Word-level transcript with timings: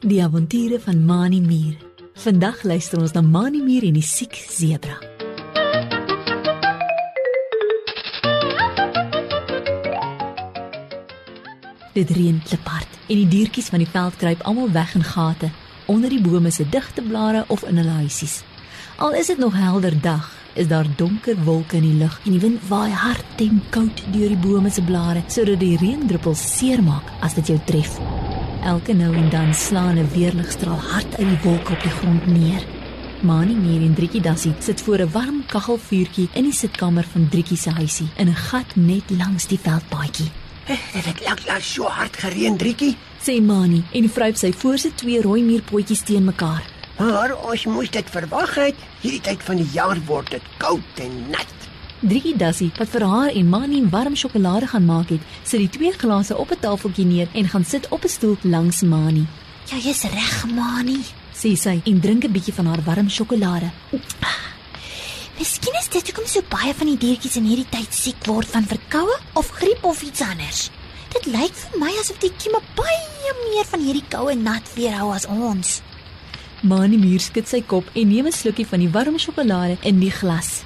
Die 0.00 0.22
avonture 0.24 0.80
van 0.80 1.04
Mani 1.04 1.40
Mier. 1.40 1.76
Vandag 2.14 2.62
luister 2.62 3.00
ons 3.00 3.12
na 3.12 3.20
Mani 3.20 3.60
Mier 3.60 3.84
en 3.84 3.92
die 3.98 4.04
siek 4.04 4.32
sebra. 4.32 4.96
Dit 11.92 12.10
reën 12.16 12.40
kliphard 12.48 12.96
en 13.08 13.20
die 13.20 13.28
diertjies 13.28 13.68
van 13.68 13.84
die 13.84 13.90
veld 13.92 14.16
kruip 14.16 14.40
almal 14.48 14.72
weg 14.72 14.94
in 14.96 15.04
gate 15.04 15.52
onder 15.84 16.08
die 16.08 16.22
bome 16.22 16.50
se 16.50 16.64
digte 16.68 17.04
blare 17.04 17.44
of 17.48 17.66
in 17.68 17.76
hulle 17.76 18.00
huisies. 18.00 18.40
Al 18.96 19.12
is 19.20 19.26
dit 19.26 19.38
nog 19.38 19.52
helder 19.52 20.00
dag, 20.00 20.32
is 20.58 20.68
daar 20.68 20.86
donker 20.96 21.36
wolke 21.44 21.76
in 21.76 21.86
die 21.86 21.98
lug 21.98 22.20
en 22.24 22.34
die 22.34 22.40
wind 22.42 22.64
waai 22.68 22.90
hard 22.90 23.42
en 23.44 23.60
koud 23.70 24.02
deur 24.12 24.32
die 24.34 24.42
bome 24.42 24.70
se 24.70 24.82
blare 24.82 25.22
sodat 25.26 25.60
die 25.60 25.76
reendruppels 25.78 26.42
seermaak 26.56 27.12
as 27.22 27.36
dit 27.38 27.52
jou 27.52 27.58
tref. 27.70 27.98
Elke 28.66 28.92
nou 28.92 29.12
en 29.14 29.30
dan 29.30 29.54
slaan 29.54 29.98
'n 29.98 30.10
weerligstraal 30.14 30.80
hard 30.90 31.16
uit 31.18 31.28
die 31.28 31.42
wolke 31.42 31.72
op 31.72 31.82
die 31.82 31.96
grond 32.00 32.26
neer. 32.26 32.66
Mani 33.22 33.54
Mier 33.54 33.82
en 33.82 33.94
Driekie 33.94 34.20
Dassie 34.20 34.54
sit 34.58 34.80
voor 34.80 34.98
'n 34.98 35.10
warm 35.10 35.42
kaggelvuurtjie 35.46 36.28
in 36.32 36.44
die 36.44 36.52
sitkamer 36.52 37.04
van 37.12 37.28
Driekie 37.28 37.56
se 37.56 37.70
huisie 37.70 38.08
in 38.16 38.28
'n 38.28 38.34
gat 38.34 38.76
net 38.76 39.10
langs 39.10 39.46
die 39.46 39.58
veldpaadjie. 39.58 40.30
Het 40.64 41.04
dit 41.04 41.24
lank 41.24 41.46
lank 41.46 41.62
so 41.62 41.84
hard 41.84 42.16
gereën, 42.16 42.56
Driekie? 42.56 42.96
Sê 43.22 43.42
Mani 43.42 43.84
en 43.92 44.08
vryp 44.08 44.36
sy 44.36 44.52
voor 44.52 44.78
sy 44.78 44.90
twee 44.94 45.22
rooi 45.22 45.42
muurpotjies 45.42 46.00
teen 46.00 46.24
mekaar. 46.24 46.77
Maar 46.98 47.36
ons 47.46 47.64
moes 47.70 47.90
dit 47.94 48.10
verwag 48.10 48.54
het. 48.58 48.78
Hierdie 49.00 49.22
tyd 49.22 49.42
van 49.46 49.60
die 49.60 49.68
jaar 49.70 49.98
word 50.08 50.32
dit 50.34 50.46
koud 50.58 51.02
en 51.02 51.14
nat. 51.30 51.54
Driekie 51.98 52.34
Dassie 52.38 52.70
wat 52.78 52.90
vir 52.90 53.04
haar 53.06 53.34
en 53.34 53.48
Mani 53.50 53.84
warm 53.90 54.16
sjokolade 54.18 54.66
gaan 54.70 54.84
maak 54.86 55.12
het, 55.14 55.22
sit 55.42 55.62
die 55.62 55.70
twee 55.70 55.92
glase 55.94 56.36
op 56.36 56.50
'n 56.50 56.60
tafeltjie 56.60 57.06
neer 57.06 57.28
en 57.34 57.48
gaan 57.48 57.64
sit 57.64 57.88
op 57.88 58.04
'n 58.04 58.08
stoel 58.08 58.36
langs 58.42 58.82
Mani. 58.82 59.26
Ja, 59.70 59.76
jy's 59.76 60.02
reg, 60.02 60.46
Mani. 60.54 61.04
Sê 61.34 61.54
sy 61.56 61.80
en 61.84 62.00
drink 62.00 62.24
'n 62.24 62.32
bietjie 62.32 62.54
van 62.54 62.66
haar 62.66 62.82
warm 62.84 63.08
sjokolade. 63.08 63.70
Miskien 65.38 65.74
is 65.78 65.88
dit 65.88 66.06
hoekom 66.06 66.26
so 66.26 66.42
baie 66.48 66.74
van 66.74 66.86
die 66.86 66.98
diertjies 66.98 67.36
in 67.36 67.44
hierdie 67.44 67.68
tyd 67.70 67.94
siek 67.94 68.26
word 68.26 68.46
van 68.46 68.64
verkoue 68.64 69.18
of 69.34 69.50
griep 69.50 69.84
of 69.84 70.02
iets 70.02 70.20
anders. 70.20 70.70
Dit 71.08 71.26
lyk 71.26 71.54
vir 71.54 71.78
my 71.78 71.92
asof 72.00 72.18
die 72.18 72.32
kieme 72.36 72.60
baie 72.74 73.34
meer 73.50 73.64
van 73.64 73.80
hierdie 73.80 74.08
koue 74.08 74.34
nat 74.34 74.74
weerhou 74.74 75.12
as 75.12 75.26
ons. 75.26 75.82
Mani 76.62 76.96
Mier 76.98 77.22
skud 77.22 77.46
sy 77.46 77.60
kop 77.62 77.86
en 77.94 78.08
neem 78.10 78.26
'n 78.26 78.32
slukkie 78.34 78.66
van 78.66 78.80
die 78.80 78.90
warm 78.90 79.18
sjokolade 79.18 79.76
in 79.82 80.00
die 80.00 80.10
glas. 80.10 80.64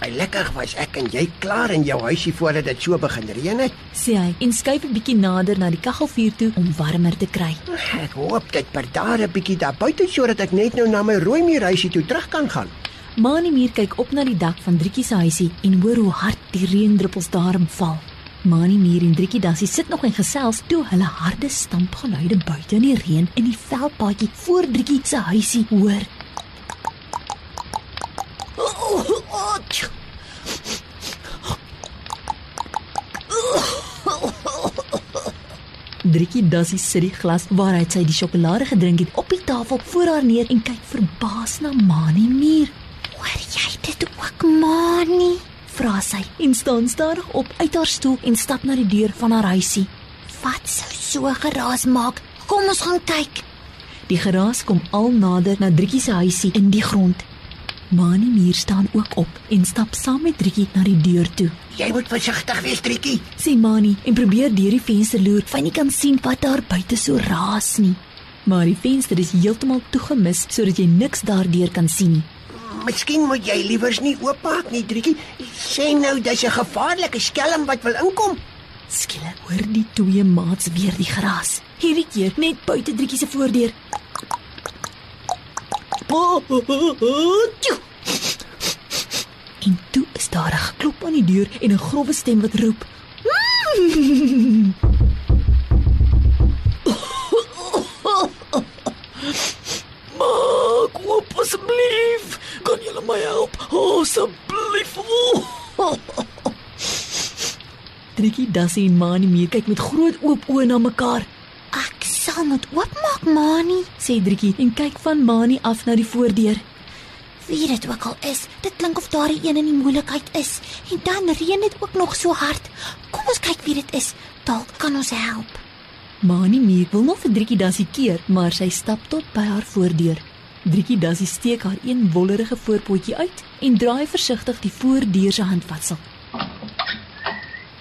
Gelukkig 0.00 0.52
was 0.54 0.74
ek 0.74 0.96
en 0.96 1.06
jy 1.12 1.28
klaar 1.38 1.70
in 1.70 1.84
jou 1.84 2.00
huisie 2.00 2.32
voordat 2.32 2.64
dit 2.64 2.82
so 2.82 2.98
begin 2.98 3.28
reën 3.28 3.58
het. 3.58 3.72
Sê 3.92 4.16
hy 4.16 4.34
en 4.40 4.52
skuif 4.52 4.84
'n 4.84 4.92
bietjie 4.92 5.16
nader 5.16 5.58
na 5.58 5.70
die 5.70 5.80
kaggelvuur 5.80 6.32
toe 6.36 6.52
om 6.56 6.72
warmer 6.76 7.16
te 7.16 7.26
kry. 7.26 7.56
Ek 8.00 8.12
hoop 8.12 8.52
dit 8.52 8.66
per 8.72 8.84
daar 8.92 9.20
'n 9.20 9.32
bietjie 9.32 9.56
daar 9.56 9.76
buite 9.78 10.08
sodat 10.08 10.40
ek 10.40 10.52
net 10.52 10.74
nou 10.74 10.88
na 10.88 11.02
my 11.02 11.14
rooi 11.14 11.42
muurhuisie 11.42 11.90
toe 11.90 12.06
terug 12.06 12.28
kan 12.28 12.48
gaan. 12.48 12.68
Mani 13.16 13.50
Mier 13.50 13.70
kyk 13.70 13.98
op 13.98 14.12
na 14.12 14.24
die 14.24 14.36
dak 14.36 14.56
van 14.62 14.76
Driekie 14.76 15.04
se 15.04 15.14
huisie 15.14 15.50
en 15.62 15.80
hoor 15.80 15.96
hoe 15.96 16.10
hard 16.10 16.38
die 16.52 16.66
reendruppels 16.66 17.30
daarin 17.30 17.66
val. 17.68 17.98
Mani 18.44 18.76
Mier 18.76 19.00
en 19.00 19.14
Driekie 19.16 19.40
Dassie 19.40 19.66
sit 19.66 19.88
nog 19.88 20.02
en 20.04 20.12
gesels 20.12 20.58
toe 20.68 20.82
hulle 20.90 21.06
harde 21.08 21.48
stampgeluide 21.48 22.36
buite 22.44 22.76
in 22.76 22.82
die 22.84 22.96
reën 22.98 23.28
in 23.40 23.46
die 23.46 23.56
veldpaadjie 23.56 24.28
voor 24.42 24.66
Driekie 24.68 25.00
se 25.08 25.16
huisie 25.30 25.62
hoor. 25.70 26.04
Driekie 36.04 36.44
Dassie 36.48 36.78
sit 36.78 37.08
die 37.08 37.14
glas 37.16 37.48
waaruit 37.48 37.96
sy 37.96 38.04
die 38.04 38.12
sjokolade 38.12 38.68
gedrink 38.68 39.06
het 39.06 39.16
op 39.24 39.32
die 39.32 39.40
tafel 39.48 39.80
voor 39.94 40.12
haar 40.12 40.28
neer 40.28 40.52
en 40.52 40.60
kyk 40.68 40.84
verbaas 40.92 41.62
na 41.64 41.72
Mani 41.72 42.28
Mier. 42.28 42.68
Hoor 43.16 43.42
jy 43.56 43.72
dit 43.88 44.04
ook, 44.12 44.48
Mani? 44.60 45.53
Vra 45.74 45.98
sy 46.06 46.20
en 46.38 46.52
staan 46.54 46.84
stadig 46.88 47.26
op 47.34 47.48
uit 47.56 47.74
haar 47.74 47.88
stoel 47.90 48.18
en 48.22 48.36
stap 48.38 48.62
na 48.62 48.76
die 48.78 48.86
deur 48.86 49.10
van 49.18 49.32
haar 49.34 49.48
huisie. 49.56 49.86
Wat 50.42 50.68
sou 50.70 50.90
so 50.94 51.32
geraas 51.42 51.82
maak? 51.90 52.20
Kom 52.46 52.68
ons 52.70 52.82
gaan 52.86 53.00
kyk. 53.02 53.40
Die 54.06 54.18
geraas 54.20 54.62
kom 54.64 54.82
al 54.94 55.10
nader 55.10 55.58
na 55.58 55.72
Driekie 55.74 56.02
se 56.04 56.12
huisie 56.14 56.52
in 56.54 56.68
die 56.70 56.82
grond. 56.84 57.24
Mani 57.90 58.28
Mier 58.36 58.54
staan 58.54 58.86
ook 58.92 59.16
op 59.24 59.40
en 59.50 59.64
stap 59.64 59.98
saam 59.98 60.22
met 60.22 60.38
Driekie 60.38 60.68
na 60.76 60.84
die 60.86 61.00
deur 61.00 61.26
toe. 61.34 61.50
Jy 61.76 61.90
moet 61.90 62.08
versigtig 62.08 62.60
wees, 62.62 62.80
Driekie. 62.80 63.18
Sê 63.34 63.56
Mani 63.58 63.96
en 64.04 64.14
probeer 64.14 64.54
deur 64.54 64.76
die 64.76 64.82
venster 64.82 65.22
loer, 65.22 65.42
hy 65.50 65.64
nie 65.66 65.74
kan 65.74 65.90
sien 65.90 66.20
wat 66.22 66.46
daar 66.46 66.62
buite 66.68 66.96
so 67.00 67.18
raas 67.18 67.76
nie. 67.82 67.96
Maar 68.46 68.68
die 68.70 68.78
venster 68.78 69.18
is 69.18 69.34
heeltemal 69.34 69.82
toegemis 69.90 70.46
sodat 70.50 70.78
jy 70.78 70.86
niks 70.86 71.26
daardeur 71.26 71.74
kan 71.74 71.90
sien 71.90 72.20
nie. 72.20 72.24
Miskien 72.82 73.26
moet 73.28 73.46
jy 73.46 73.56
liewers 73.68 74.00
nie 74.00 74.16
oopmaak 74.20 74.70
nie, 74.74 74.82
Driekie. 74.84 75.16
Sê 75.54 75.94
nou 75.94 76.20
dis 76.20 76.44
'n 76.44 76.50
gevaarlike 76.50 77.20
skelm 77.20 77.66
wat 77.66 77.82
wil 77.82 77.94
inkom. 77.94 78.38
Skielik 78.88 79.38
hoor 79.46 79.64
die 79.72 79.86
twee 79.92 80.24
maats 80.24 80.66
weer 80.74 80.94
die 80.96 81.06
geraas. 81.06 81.60
Hierdie 81.78 82.06
keer 82.12 82.32
net 82.36 82.64
buite 82.64 82.94
Driekie 82.94 83.18
se 83.18 83.26
voordeur. 83.26 83.72
En 89.64 89.78
toe 89.90 90.06
is 90.12 90.28
daar 90.28 90.52
'n 90.52 90.66
geklop 90.68 91.04
aan 91.04 91.12
die 91.12 91.24
deur 91.24 91.48
en 91.60 91.72
'n 91.72 91.78
grouwe 91.78 92.12
stem 92.12 92.40
wat 92.40 92.54
roep: 92.54 92.84
Asseblief. 104.14 104.94
Driekie 108.14 108.50
Dassie 108.50 108.86
en 108.88 108.96
Mani 108.96 109.26
Mier 109.26 109.48
kyk 109.50 109.66
met 109.66 109.80
groot 109.82 110.20
oop 110.22 110.44
oë 110.46 110.68
na 110.70 110.76
mekaar. 110.78 111.24
Ek 111.74 112.06
sal 112.06 112.44
moet 112.46 112.68
oopmaak, 112.70 113.24
Mani. 113.26 113.80
Sê 113.98 114.20
Driekie 114.22 114.52
en 114.62 114.70
kyk 114.78 115.00
van 115.02 115.24
Mani 115.26 115.58
af 115.66 115.82
na 115.88 115.96
die 115.98 116.06
voordeur. 116.06 116.60
Wie 117.48 117.66
dit 117.66 117.88
ook 117.90 118.06
al 118.06 118.14
is, 118.30 118.44
dit 118.62 118.76
klink 118.78 118.98
of 119.02 119.08
daar 119.10 119.34
'n 119.34 119.40
een 119.42 119.56
in 119.56 119.66
die 119.70 119.80
moeilikheid 119.82 120.30
is. 120.32 120.60
En 120.92 121.00
dan 121.02 121.34
reën 121.34 121.60
dit 121.60 121.76
ook 121.80 121.94
nog 121.94 122.14
so 122.14 122.32
hard. 122.32 122.70
Kom 123.10 123.26
ons 123.26 123.40
kyk 123.40 123.60
wie 123.64 123.74
dit 123.74 123.94
is. 123.94 124.14
Dalk 124.44 124.68
kan 124.76 124.94
ons 124.94 125.10
help. 125.10 125.50
Mani 126.20 126.60
Mier 126.60 126.86
wil 126.90 127.02
nog 127.02 127.18
vir 127.18 127.32
Driekie 127.32 127.56
Dassie 127.56 127.88
keer, 127.90 128.20
maar 128.26 128.52
sy 128.52 128.68
stap 128.68 128.98
tot 129.08 129.24
by 129.32 129.42
haar 129.42 129.62
voordeur. 129.62 130.33
Driekie 130.64 130.96
Dassie 130.98 131.26
steek 131.26 131.62
haar 131.62 131.76
een 131.84 132.10
wollerige 132.12 132.56
voorpotjie 132.56 133.16
uit 133.16 133.42
en 133.60 133.76
draai 133.78 134.06
versigtig 134.08 134.60
die 134.60 134.72
voordeur 134.72 135.32
se 135.32 135.42
handvatsel. 135.44 135.98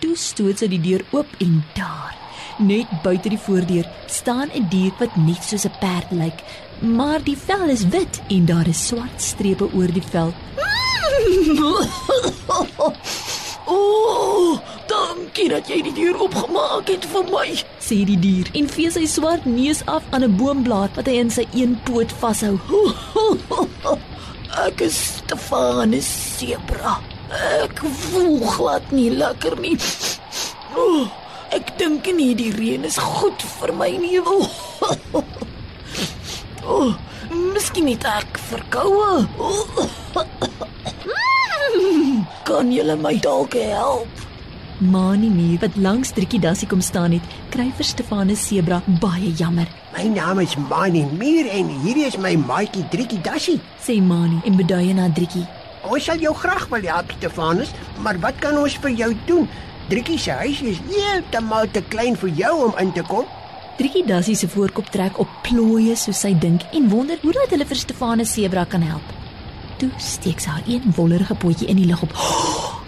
Toe 0.03 0.15
stoot 0.19 0.59
sy 0.59 0.67
die 0.67 0.81
deur 0.83 1.05
oop 1.15 1.31
en 1.39 1.61
daar, 1.77 2.17
net 2.59 2.91
buite 3.05 3.31
die 3.31 3.39
voordeur, 3.39 3.87
staan 4.11 4.51
'n 4.51 4.67
dier 4.69 4.91
wat 4.99 5.15
net 5.15 5.43
soos 5.43 5.65
'n 5.65 5.79
perd 5.79 6.11
lyk, 6.11 6.43
maar 6.81 7.23
die 7.23 7.37
vel 7.37 7.69
is 7.69 7.87
wit 7.87 8.21
en 8.27 8.45
daar 8.45 8.67
is 8.67 8.87
swart 8.87 9.21
strepe 9.21 9.71
oor 9.73 9.91
die 9.91 10.07
vel. 10.11 10.33
O, 13.65 13.75
oh, 13.75 14.59
dankie 14.87 15.49
dat 15.51 15.69
jy 15.69 15.79
die 15.85 15.93
deur 15.97 16.19
oopgemaak 16.25 16.89
het 16.91 17.05
vir 17.11 17.25
my. 17.31 17.47
sê 17.83 18.03
die 18.07 18.17
dier 18.19 18.49
en 18.59 18.69
vee 18.75 18.91
sy 18.91 19.05
swart 19.09 19.45
neus 19.45 19.81
af 19.85 20.03
aan 20.11 20.23
'n 20.23 20.37
boomblad 20.37 20.95
wat 20.95 21.07
hy 21.07 21.15
in 21.23 21.31
sy 21.31 21.45
een 21.53 21.79
poot 21.85 22.11
vashou. 22.21 22.59
Ek 24.65 24.81
is 24.85 24.97
Stefanus 25.17 26.09
Sebra. 26.37 26.99
Ek 27.63 27.79
voel 27.81 28.39
glad 28.45 28.91
nie 28.91 29.09
lekker 29.09 29.59
nie. 29.59 29.77
Oh, 30.77 31.07
ek 31.49 31.77
dink 31.77 32.05
nie 32.13 32.35
die 32.35 32.51
reën 32.53 32.85
is 32.85 32.97
goed 32.97 33.41
vir 33.41 33.73
my 33.73 33.89
nie. 33.97 34.19
Oh, 34.21 34.49
oh 36.65 36.93
miskien 37.53 37.87
het 37.87 38.05
ek 38.05 38.37
verkoue. 38.49 39.25
Oh, 39.37 39.65
kan 42.45 42.71
julle 42.73 42.95
my 42.99 43.15
dalk 43.23 43.57
help? 43.57 44.22
Mani 44.83 45.29
Mier 45.31 45.59
wat 45.61 45.75
langs 45.79 46.11
Driekie 46.11 46.41
Dassie 46.43 46.67
kom 46.67 46.81
staan 46.83 47.13
het, 47.15 47.27
kry 47.53 47.69
vir 47.77 47.87
Stefanus 47.87 48.41
Sebra 48.43 48.81
baie 48.99 49.29
jammer. 49.39 49.69
My 49.95 50.03
naam 50.11 50.41
is 50.43 50.57
Mani 50.59 51.05
Mier 51.19 51.47
en 51.55 51.69
hierdie 51.85 52.07
is 52.09 52.17
my 52.19 52.33
maatjie 52.35 52.83
Driekie 52.91 53.21
Dassie. 53.23 53.61
Sê 53.79 54.01
Mani 54.03 54.41
en 54.43 54.57
beduie 54.59 54.91
na 54.97 55.07
Driekie. 55.07 55.45
Ons 55.87 56.09
sal 56.09 56.19
jou 56.19 56.33
graag 56.35 56.67
wil 56.71 56.89
help, 56.89 57.15
Stefanus, 57.15 57.71
maar 58.03 58.19
wat 58.19 58.43
kan 58.43 58.59
ons 58.59 58.75
vir 58.83 58.97
jou 58.99 59.09
doen? 59.29 59.47
Driekie 59.87 60.19
se 60.19 60.35
huis 60.43 60.59
is 60.73 60.83
heeltemal 60.91 61.71
te 61.71 61.83
klein 61.87 62.19
vir 62.19 62.35
jou 62.43 62.53
om 62.67 62.77
in 62.83 62.91
te 62.91 63.07
kom. 63.07 63.27
Driekie 63.79 64.03
Dassie 64.07 64.35
se 64.35 64.51
voorkop 64.51 64.91
trek 64.91 65.19
op 65.19 65.31
plooie 65.47 65.95
soos 65.95 66.25
sy 66.27 66.35
dink 66.35 66.67
en 66.75 66.91
wonder 66.91 67.19
hoe 67.23 67.35
dat 67.39 67.55
hulle 67.55 67.67
vir 67.71 67.85
Stefanus 67.85 68.35
Sebra 68.35 68.67
kan 68.67 68.83
help. 68.83 69.15
Toe 69.79 69.91
steek 69.95 70.43
sy 70.43 70.57
haar 70.57 70.67
een 70.67 70.91
wollerige 70.97 71.39
potjie 71.39 71.71
in 71.71 71.79
die 71.79 71.87
lug 71.87 72.03
op. 72.03 72.19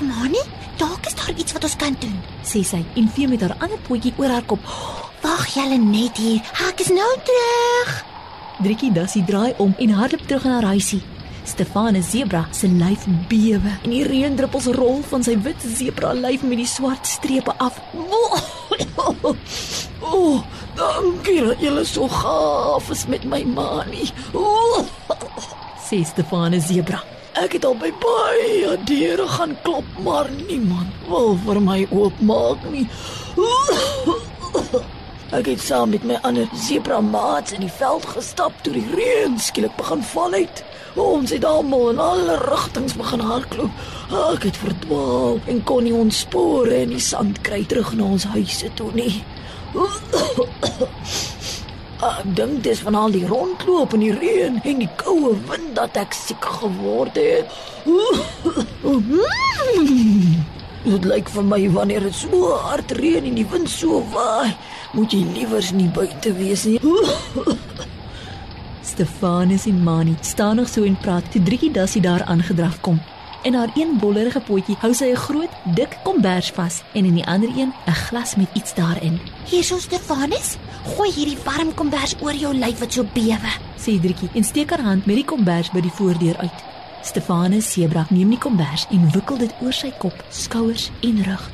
Wag, 0.00 0.08
wag, 0.08 0.22
Mani. 0.22 0.40
Dalk 0.76 1.06
is 1.06 1.14
daar 1.14 1.34
iets 1.36 1.52
wat 1.52 1.64
ons 1.64 1.76
kan 1.76 1.96
doen? 2.00 2.20
sê 2.42 2.62
sy 2.64 2.84
en 2.96 3.08
vee 3.08 3.28
met 3.28 3.40
haar 3.40 3.56
ander 3.60 3.78
potjie 3.84 4.12
oor 4.16 4.30
haar 4.32 4.44
kop. 4.48 4.60
Wag 5.20 5.46
julle 5.52 5.76
net 5.76 6.16
hier. 6.16 6.40
Ek 6.68 6.80
is 6.80 6.88
nou 6.88 7.08
terug. 7.24 8.04
Driekie 8.64 8.92
Dassie 8.92 9.24
draai 9.24 9.54
om 9.58 9.74
en 9.78 9.90
hardloop 9.90 10.26
terug 10.26 10.44
in 10.44 10.56
haar 10.56 10.68
huisie. 10.72 11.02
Stefanus 11.44 12.10
Zebra 12.10 12.46
se 12.52 12.68
lyf 12.68 13.04
bewe 13.28 13.76
en 13.82 13.90
die 13.90 14.04
reendruppels 14.04 14.70
rol 14.76 15.02
van 15.10 15.24
sy 15.24 15.36
wit 15.44 15.60
zebra 15.60 16.12
lyf 16.14 16.42
met 16.44 16.60
die 16.60 16.68
swart 16.68 17.06
strepe 17.06 17.52
af. 17.58 17.80
O, 17.92 19.36
oh, 20.00 20.42
dankie 20.76 21.40
dat 21.44 21.60
jy 21.60 21.84
so 21.84 22.08
gaaf 22.08 22.90
is 22.90 23.06
met 23.06 23.24
my 23.24 23.44
manie. 23.44 24.08
O, 24.32 24.84
sê 25.88 26.04
Stefanus 26.04 26.70
Zebra. 26.72 27.19
Ek 27.40 27.54
het 27.56 27.64
al 27.64 27.76
by 27.80 27.88
baie 28.02 28.74
deure 28.84 29.26
gaan 29.28 29.54
klop, 29.64 29.86
maar 30.04 30.28
niemand 30.36 30.92
wil 31.08 31.38
vir 31.46 31.60
my 31.64 31.78
oopmaak 31.88 32.66
nie. 32.72 32.86
Ek 35.30 35.46
het 35.46 35.62
saam 35.62 35.92
met 35.94 36.04
my 36.04 36.18
ander 36.26 36.50
zebra 36.58 36.98
maats 37.00 37.54
in 37.56 37.62
die 37.64 37.72
veld 37.72 38.04
gestap 38.12 38.52
toe 38.66 38.74
die 38.74 38.84
reën 38.92 39.38
skielik 39.40 39.76
begin 39.78 40.02
val 40.12 40.34
het. 40.34 40.64
Ons 41.00 41.30
het 41.30 41.46
almal 41.46 41.92
in 41.92 42.02
alle 42.02 42.36
rigtings 42.42 42.96
begin 42.98 43.22
hardloop. 43.24 43.84
Ek 44.34 44.48
het 44.48 44.58
verdwaal 44.58 45.38
en 45.48 45.62
kon 45.64 45.86
nie 45.86 45.94
ons 45.94 46.24
spore 46.26 46.82
in 46.82 46.96
die 46.96 47.04
sand 47.04 47.40
kry 47.46 47.62
terug 47.70 47.94
na 47.94 48.10
ons 48.18 48.26
huise 48.34 48.72
toe 48.74 48.90
nie. 48.98 49.22
Ek 52.00 52.24
dink 52.32 52.62
dis 52.64 52.80
van 52.80 52.96
al 52.96 53.12
die 53.12 53.26
rondloop 53.28 53.92
in 53.92 54.00
die 54.06 54.14
reën 54.16 54.54
en 54.64 54.78
die 54.80 54.88
koue 55.02 55.34
wind 55.50 55.74
dat 55.76 55.98
ek 56.00 56.16
siek 56.16 56.46
geword 56.60 57.18
het. 57.20 57.44
Dit 60.80 61.04
lyk 61.04 61.28
vir 61.28 61.44
my 61.44 61.60
wanneer 61.74 62.06
dit 62.08 62.16
so 62.16 62.56
hard 62.64 62.88
reën 62.96 63.26
en 63.28 63.36
die 63.36 63.44
wind 63.52 63.68
so 63.68 64.00
waai, 64.14 64.56
moet 64.96 65.12
jy 65.12 65.20
liewers 65.34 65.74
nie 65.76 65.90
buite 65.92 66.32
wees 66.38 66.64
nie. 66.64 66.80
Stefanus 68.90 69.68
en 69.68 69.84
Mani 69.84 70.16
staan 70.24 70.56
nog 70.56 70.72
so 70.72 70.88
en 70.88 70.96
praat 71.04 71.28
toe 71.28 71.44
Driekie 71.44 71.74
Dassie 71.76 72.00
daar 72.00 72.24
aangedraf 72.24 72.80
kom. 72.80 72.96
In 73.42 73.54
haar 73.54 73.70
een 73.74 73.96
bollerige 73.98 74.40
potjie 74.40 74.76
hou 74.80 74.92
sy 74.94 75.06
'n 75.10 75.16
groot, 75.16 75.52
dik 75.64 75.98
kombers 76.02 76.50
vas 76.50 76.82
en 76.92 77.04
in 77.04 77.14
die 77.14 77.26
ander 77.26 77.48
een 77.48 77.72
'n 77.86 77.92
glas 77.92 78.36
met 78.36 78.48
iets 78.52 78.74
daarin. 78.74 79.20
Hier 79.44 79.64
so 79.64 79.78
Stefanus, 79.78 80.56
gooi 80.84 81.12
hierdie 81.12 81.38
warm 81.44 81.74
kombers 81.74 82.14
oor 82.20 82.34
jou 82.34 82.54
lyf 82.54 82.78
wat 82.78 82.92
so 82.92 83.04
bewe. 83.12 83.52
Sê 83.76 84.00
Driekie 84.00 84.28
en 84.34 84.44
steek 84.44 84.70
haar 84.70 84.82
hand 84.82 85.06
met 85.06 85.16
die 85.16 85.24
kombers 85.24 85.70
by 85.70 85.80
die 85.80 85.90
voordeur 85.90 86.36
uit. 86.36 86.58
Stefanus 87.02 87.72
Zebra 87.72 88.06
neem 88.10 88.28
die 88.28 88.38
kombers 88.38 88.86
en 88.90 89.10
wikkel 89.10 89.38
dit 89.38 89.54
oor 89.62 89.72
sy 89.72 89.92
kop, 89.98 90.24
skouers 90.28 90.90
en 91.00 91.22
rug. 91.24 91.50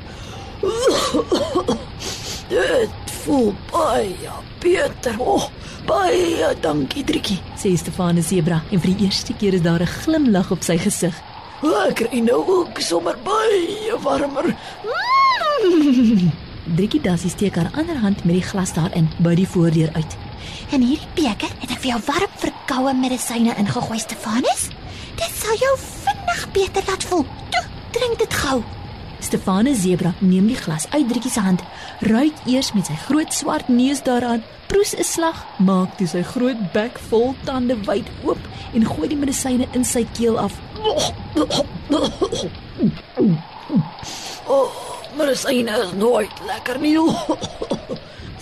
Dit 2.49 2.91
voel 3.05 3.55
baie 3.71 4.31
beter. 4.59 5.15
Oh, 5.19 5.49
baie 5.87 6.55
dankie, 6.61 7.05
Driekie. 7.05 7.41
Sê 7.57 7.77
Stefanus 7.77 8.29
Zebra 8.29 8.63
en 8.71 8.81
vir 8.81 8.95
die 8.95 9.05
eerste 9.05 9.33
keer 9.33 9.55
is 9.55 9.63
daar 9.63 9.81
'n 9.83 9.87
glimlag 9.87 10.51
op 10.51 10.63
sy 10.63 10.79
gesig. 10.79 11.15
Ek 11.65 11.95
kry 11.97 12.21
nou 12.21 12.43
ook 12.45 12.81
sommer 12.85 13.17
baie 13.25 13.97
warmer. 14.05 14.51
Driekie 16.77 17.01
Dassie 17.01 17.31
steek 17.33 17.57
haar 17.57 17.71
ander 17.73 17.97
hand 18.03 18.25
met 18.29 18.37
die 18.37 18.45
glas 18.45 18.75
daarin 18.77 19.09
by 19.25 19.33
die 19.39 19.49
voordeur 19.49 19.89
uit. 19.97 20.17
En 20.77 20.85
hierdie 20.85 21.09
beker 21.17 21.49
het 21.63 21.71
ek 21.71 21.81
vir 21.81 21.95
jou 21.95 22.01
warm 22.11 22.39
verkoue 22.45 22.95
medisyne 23.01 23.57
ingegooi 23.57 23.99
Stefanus. 24.03 24.69
Dit 25.17 25.33
sal 25.33 25.57
jou 25.57 25.75
vinnig 25.81 26.49
beter 26.53 26.85
laat 26.91 27.09
voel. 27.09 27.25
Toe, 27.55 27.65
drink 27.97 28.19
dit 28.21 28.43
gou. 28.45 28.61
Stefanus 29.21 29.81
Zebra 29.83 30.15
neem 30.19 30.47
die 30.47 30.57
glas 30.57 30.87
uit 30.91 31.09
Driekie 31.09 31.31
se 31.31 31.41
hand, 31.41 31.63
ruik 32.01 32.37
eers 32.47 32.73
met 32.77 32.87
sy 32.87 32.97
groot 33.07 33.33
swart 33.33 33.69
neus 33.69 34.03
daaraan, 34.05 34.43
proes 34.69 34.95
'n 34.95 35.05
slag, 35.05 35.45
maak 35.59 35.97
toe 35.97 36.07
sy 36.07 36.23
groot 36.23 36.61
bek 36.73 36.99
vol 37.09 37.35
tande 37.45 37.77
wyd 37.87 38.09
oop 38.25 38.39
en 38.75 38.85
gooi 38.85 39.09
die 39.09 39.17
medisyne 39.17 39.67
in 39.73 39.85
sy 39.85 40.07
keel 40.13 40.39
af. 40.39 40.53
Oh, 44.47 44.71
maar 45.17 45.27
dit 45.27 45.45
is 45.45 45.93
nooit 45.97 46.33
lekker 46.47 46.79
nie. 46.79 46.99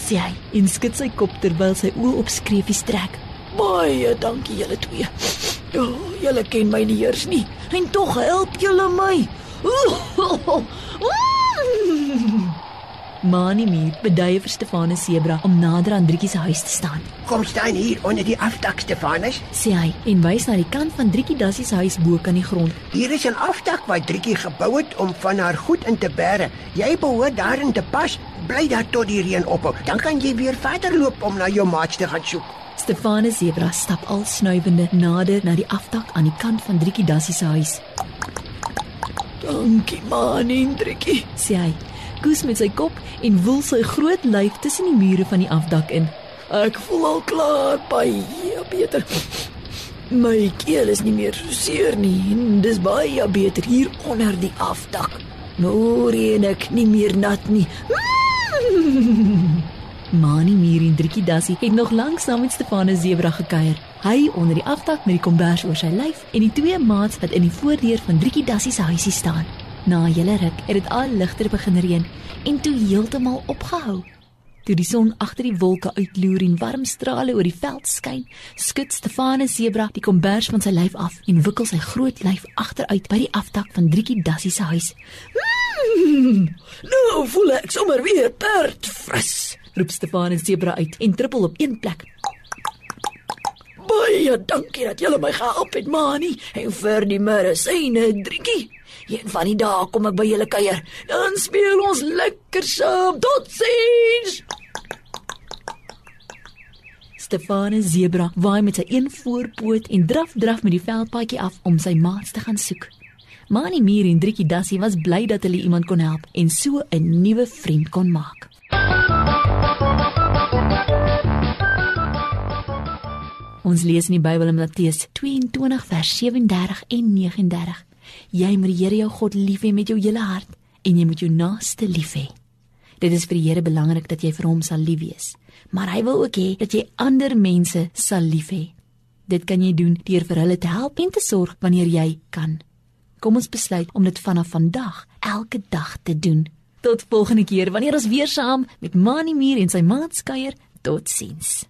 Sê 0.05 0.19
hy 0.19 0.33
en 0.59 0.69
skud 0.69 0.97
sy 0.97 1.09
kop 1.17 1.31
terwyl 1.41 1.75
sy 1.75 1.93
oë 1.97 2.19
op 2.19 2.29
skreefies 2.29 2.83
trek. 2.83 3.19
Baie 3.57 4.15
dankie 4.19 4.59
julle 4.59 4.77
twee. 4.79 5.07
Oh, 5.79 6.13
julle 6.23 6.43
ken 6.43 6.69
my 6.71 6.85
nie 6.85 7.01
eers 7.05 7.27
nie 7.27 7.47
en 7.73 7.91
tog 7.91 8.15
help 8.15 8.59
julle 8.61 8.89
my. 8.89 9.27
Mani 13.25 13.65
Mier 13.65 13.95
beduie 14.03 14.41
vir 14.45 14.53
Stefanus 14.53 15.07
Zebra 15.07 15.39
om 15.49 15.55
nader 15.57 15.95
aan 15.97 16.05
Driekie 16.05 16.29
se 16.29 16.37
huis 16.45 16.61
te 16.61 16.69
staan. 16.69 17.01
Kom 17.25 17.41
staan 17.45 17.75
hier 17.75 17.97
onder 18.05 18.25
die 18.25 18.37
afdak 18.37 18.81
Stefanus. 18.85 19.41
Sê 19.57 19.73
hy 19.73 19.95
en 20.13 20.21
wys 20.27 20.45
na 20.45 20.59
die 20.61 20.69
kant 20.69 20.93
van 20.99 21.09
Driekie 21.15 21.37
Dassie 21.41 21.65
se 21.65 21.79
huis 21.81 21.97
bo 22.05 22.19
kan 22.21 22.37
die 22.37 22.45
grond. 22.45 22.73
Hier 22.93 23.11
is 23.17 23.25
'n 23.25 23.33
afdak 23.49 23.89
wat 23.89 24.05
Driekie 24.07 24.37
gebou 24.37 24.77
het 24.77 24.95
om 24.97 25.15
van 25.25 25.39
haar 25.39 25.57
goed 25.57 25.87
in 25.87 25.99
te 25.99 26.11
bære. 26.11 26.51
Jy 26.75 26.99
behoort 26.99 27.37
daarin 27.37 27.73
te 27.73 27.83
pas. 27.83 28.19
Bly 28.47 28.69
daar 28.69 28.91
tot 28.91 29.07
die 29.07 29.23
reën 29.23 29.47
ophou. 29.47 29.75
Dan 29.85 29.99
kan 29.99 30.21
jy 30.21 30.35
weer 30.35 30.55
verder 30.55 30.99
loop 30.99 31.23
om 31.23 31.37
na 31.37 31.49
jou 31.49 31.67
maats 31.67 31.97
te 31.97 32.09
gaan 32.09 32.25
soek. 32.25 32.45
Stefanus 32.77 33.39
Zebra 33.39 33.71
stap 33.71 34.05
al 34.07 34.25
snuivende 34.25 34.89
nader 34.91 35.41
na 35.43 35.55
die 35.55 35.69
afdak 35.69 36.05
aan 36.13 36.25
die 36.25 36.37
kant 36.39 36.63
van 36.63 36.79
Driekie 36.79 37.05
Dassie 37.05 37.35
se 37.35 37.45
huis. 37.45 37.81
Dankie 39.45 40.01
man, 40.09 40.49
Hendrikie. 40.49 41.23
Sê 41.37 41.59
hy, 41.61 41.73
koes 42.25 42.45
met 42.49 42.61
sy 42.61 42.71
kop 42.73 42.95
en 43.25 43.41
woel 43.45 43.61
sy 43.65 43.83
groot 43.85 44.25
lyf 44.25 44.57
tussen 44.65 44.89
die 44.89 44.97
mure 44.97 45.27
van 45.29 45.45
die 45.45 45.51
afdak 45.53 45.93
in. 45.93 46.09
Ek 46.55 46.79
voel 46.87 47.05
al 47.09 47.21
klaar 47.29 47.83
baie 47.91 48.65
beter. 48.71 49.05
My 50.15 50.49
keel 50.63 50.89
is 50.93 51.03
nie 51.05 51.13
meer 51.17 51.37
so 51.37 51.53
seer 51.53 51.97
nie. 51.97 52.21
en 52.33 52.61
Dis 52.65 52.81
baie 52.81 53.29
beter 53.29 53.65
hier 53.69 53.91
onder 54.09 54.37
die 54.41 54.53
afdak. 54.63 55.21
Nou 55.61 56.11
reën 56.13 56.45
ek 56.49 56.71
nie 56.73 56.87
meer 56.89 57.17
nat 57.17 57.49
nie. 57.49 57.67
Mani 60.21 60.53
Mier 60.55 60.81
en 60.81 60.95
Driekie 60.95 61.25
Dassie 61.25 61.57
het 61.61 61.73
nog 61.73 61.91
lank 61.91 62.19
saam 62.19 62.41
met 62.41 62.53
Stefanus 62.53 63.01
Zebra 63.01 63.31
gekuier. 63.31 63.79
Hy 64.03 64.31
onder 64.35 64.55
die 64.55 64.65
afdak 64.65 65.05
met 65.07 65.17
die 65.17 65.23
kombers 65.25 65.65
oor 65.65 65.77
sy 65.77 65.91
lyf 65.91 66.25
en 66.33 66.45
die 66.45 66.53
twee 66.53 66.79
maats 66.79 67.19
wat 67.23 67.35
in 67.35 67.47
die 67.47 67.53
voordeur 67.53 67.99
van 68.07 68.19
Driekie 68.19 68.45
Dassie 68.45 68.73
se 68.73 68.83
huisie 68.83 69.13
staan. 69.13 69.45
Na 69.85 70.07
'n 70.07 70.13
hele 70.13 70.37
ruk 70.37 70.59
het 70.67 70.77
dit 70.77 70.89
al 70.89 71.09
ligter 71.09 71.49
begin 71.51 71.79
reën 71.79 72.07
en 72.45 72.61
toe 72.61 72.75
heeltemal 72.89 73.43
opgehou. 73.47 74.05
Toe 74.65 74.75
die 74.75 74.85
son 74.85 75.15
agter 75.19 75.45
die 75.45 75.59
wolke 75.59 75.91
uitloer 75.95 76.43
en 76.43 76.59
warm 76.59 76.85
strale 76.85 77.35
oor 77.35 77.43
die 77.43 77.59
veld 77.61 77.89
skyn, 77.89 78.29
skud 78.55 78.93
Stefanus 78.93 79.55
Zebra 79.55 79.89
die 79.93 80.03
kombers 80.03 80.47
van 80.47 80.61
sy 80.61 80.71
lyf 80.71 80.95
af 80.95 81.19
en 81.27 81.43
wikkel 81.43 81.67
sy 81.67 81.79
groot 81.79 82.23
lyf 82.23 82.45
agteruit 82.55 83.09
by 83.09 83.19
die 83.19 83.33
afdak 83.33 83.67
van 83.73 83.91
Driekie 83.91 84.23
Dassie 84.23 84.51
se 84.51 84.63
huis. 84.63 84.95
Nou 86.83 87.27
voel 87.29 87.53
ek 87.53 87.71
sommer 87.71 88.03
weer 88.03 88.31
perd 88.31 88.87
fris. 88.87 89.59
Roep 89.75 89.91
Stefanus 89.91 90.45
Zebra 90.47 90.77
uit 90.77 90.97
en 90.99 91.15
trippel 91.15 91.43
op 91.43 91.55
een 91.57 91.79
plek. 91.81 92.05
Baie 93.87 94.37
dankie 94.47 94.87
dat 94.87 95.01
julle 95.01 95.19
my 95.19 95.33
gehelp 95.33 95.75
het, 95.75 95.87
Mani, 95.91 96.31
en 96.55 96.73
vir 96.73 97.07
die 97.11 97.19
medisyne, 97.21 98.07
Driekie. 98.25 98.71
Een 99.11 99.29
van 99.29 99.49
die 99.51 99.57
dae 99.59 99.89
kom 99.93 100.07
ek 100.09 100.17
by 100.17 100.27
julle 100.29 100.47
kuier. 100.49 100.81
Dan 101.11 101.35
speel 101.41 101.83
ons 101.89 102.05
lekker 102.07 102.65
saam. 102.65 103.19
Totsiens. 103.21 104.39
Stefanus 107.25 107.91
Zebra 107.93 108.31
waai 108.37 108.63
met 108.63 108.79
sy 108.79 108.85
een 108.89 109.11
voorpoot 109.11 109.89
en 109.91 110.07
draf 110.07 110.35
draf 110.39 110.63
met 110.63 110.77
die 110.77 110.83
veldpaadjie 110.87 111.41
af 111.41 111.59
om 111.67 111.79
sy 111.83 111.97
maats 111.99 112.33
te 112.37 112.45
gaan 112.45 112.61
soek. 112.61 112.89
Mani 113.49 113.83
Mier 113.83 114.07
en 114.09 114.21
Driekie 114.23 114.47
Dassie 114.49 114.81
was 114.81 114.97
bly 115.03 115.25
dat 115.29 115.45
hulle 115.45 115.61
iemand 115.61 115.89
kon 115.91 116.01
help 116.05 116.29
en 116.33 116.49
so 116.51 116.85
'n 116.91 117.23
nuwe 117.23 117.47
vriend 117.47 117.89
kon 117.89 118.11
maak. 118.11 118.54
Ons 123.65 123.81
lees 123.89 124.11
in 124.11 124.19
die 124.19 124.21
Bybel 124.21 124.51
in 124.51 124.59
Matteus 124.59 125.07
22 125.17 125.85
vers 125.89 126.09
37 126.19 126.83
en 126.93 127.07
39. 127.15 127.79
Jy 128.37 128.51
moet 128.61 128.69
die 128.69 128.77
Here 128.83 128.99
jou 128.99 129.07
God 129.09 129.37
lief 129.39 129.63
hê 129.65 129.71
met 129.73 129.89
jou 129.89 129.97
hele 129.97 130.21
hart 130.21 130.51
en 130.85 130.99
jy 131.01 131.07
moet 131.09 131.23
jou 131.25 131.31
naaste 131.33 131.89
lief 131.89 132.13
hê. 132.19 132.27
Dit 133.01 133.17
is 133.17 133.25
vir 133.25 133.39
die 133.39 133.47
Here 133.47 133.63
belangrik 133.65 134.11
dat 134.11 134.21
jy 134.21 134.35
vir 134.37 134.51
hom 134.51 134.61
sal 134.61 134.85
lief 134.85 135.01
wees, 135.01 135.31
maar 135.73 135.89
hy 135.95 136.03
wil 136.05 136.27
ook 136.27 136.37
hê 136.37 136.51
dat 136.61 136.77
jy 136.77 136.85
ander 137.01 137.33
mense 137.41 137.87
sal 137.97 138.29
lief 138.29 138.53
hê. 138.53 138.67
Dit 139.33 139.49
kan 139.49 139.65
jy 139.65 139.73
doen 139.73 139.97
deur 140.05 140.29
vir 140.29 140.43
hulle 140.43 140.61
te 140.61 140.69
help 140.69 141.01
en 141.01 141.17
te 141.17 141.25
sorg 141.25 141.57
wanneer 141.65 141.89
jy 141.89 142.19
kan. 142.37 142.59
Kom 143.25 143.41
ons 143.41 143.49
besluit 143.49 143.89
om 143.97 144.05
dit 144.05 144.21
vanaf 144.21 144.53
vandag 144.53 145.07
elke 145.25 145.65
dag 145.73 145.97
te 146.05 146.13
doen. 146.13 146.45
Tot 146.85 147.09
volgende 147.09 147.49
keer 147.49 147.73
wanneer 147.73 147.97
ons 147.97 148.13
weer 148.13 148.29
saam 148.29 148.69
met 148.85 148.93
Mani 148.93 149.33
Muur 149.33 149.65
en 149.65 149.73
sy 149.73 149.81
maatskeier 149.81 150.53
totsiens. 150.85 151.63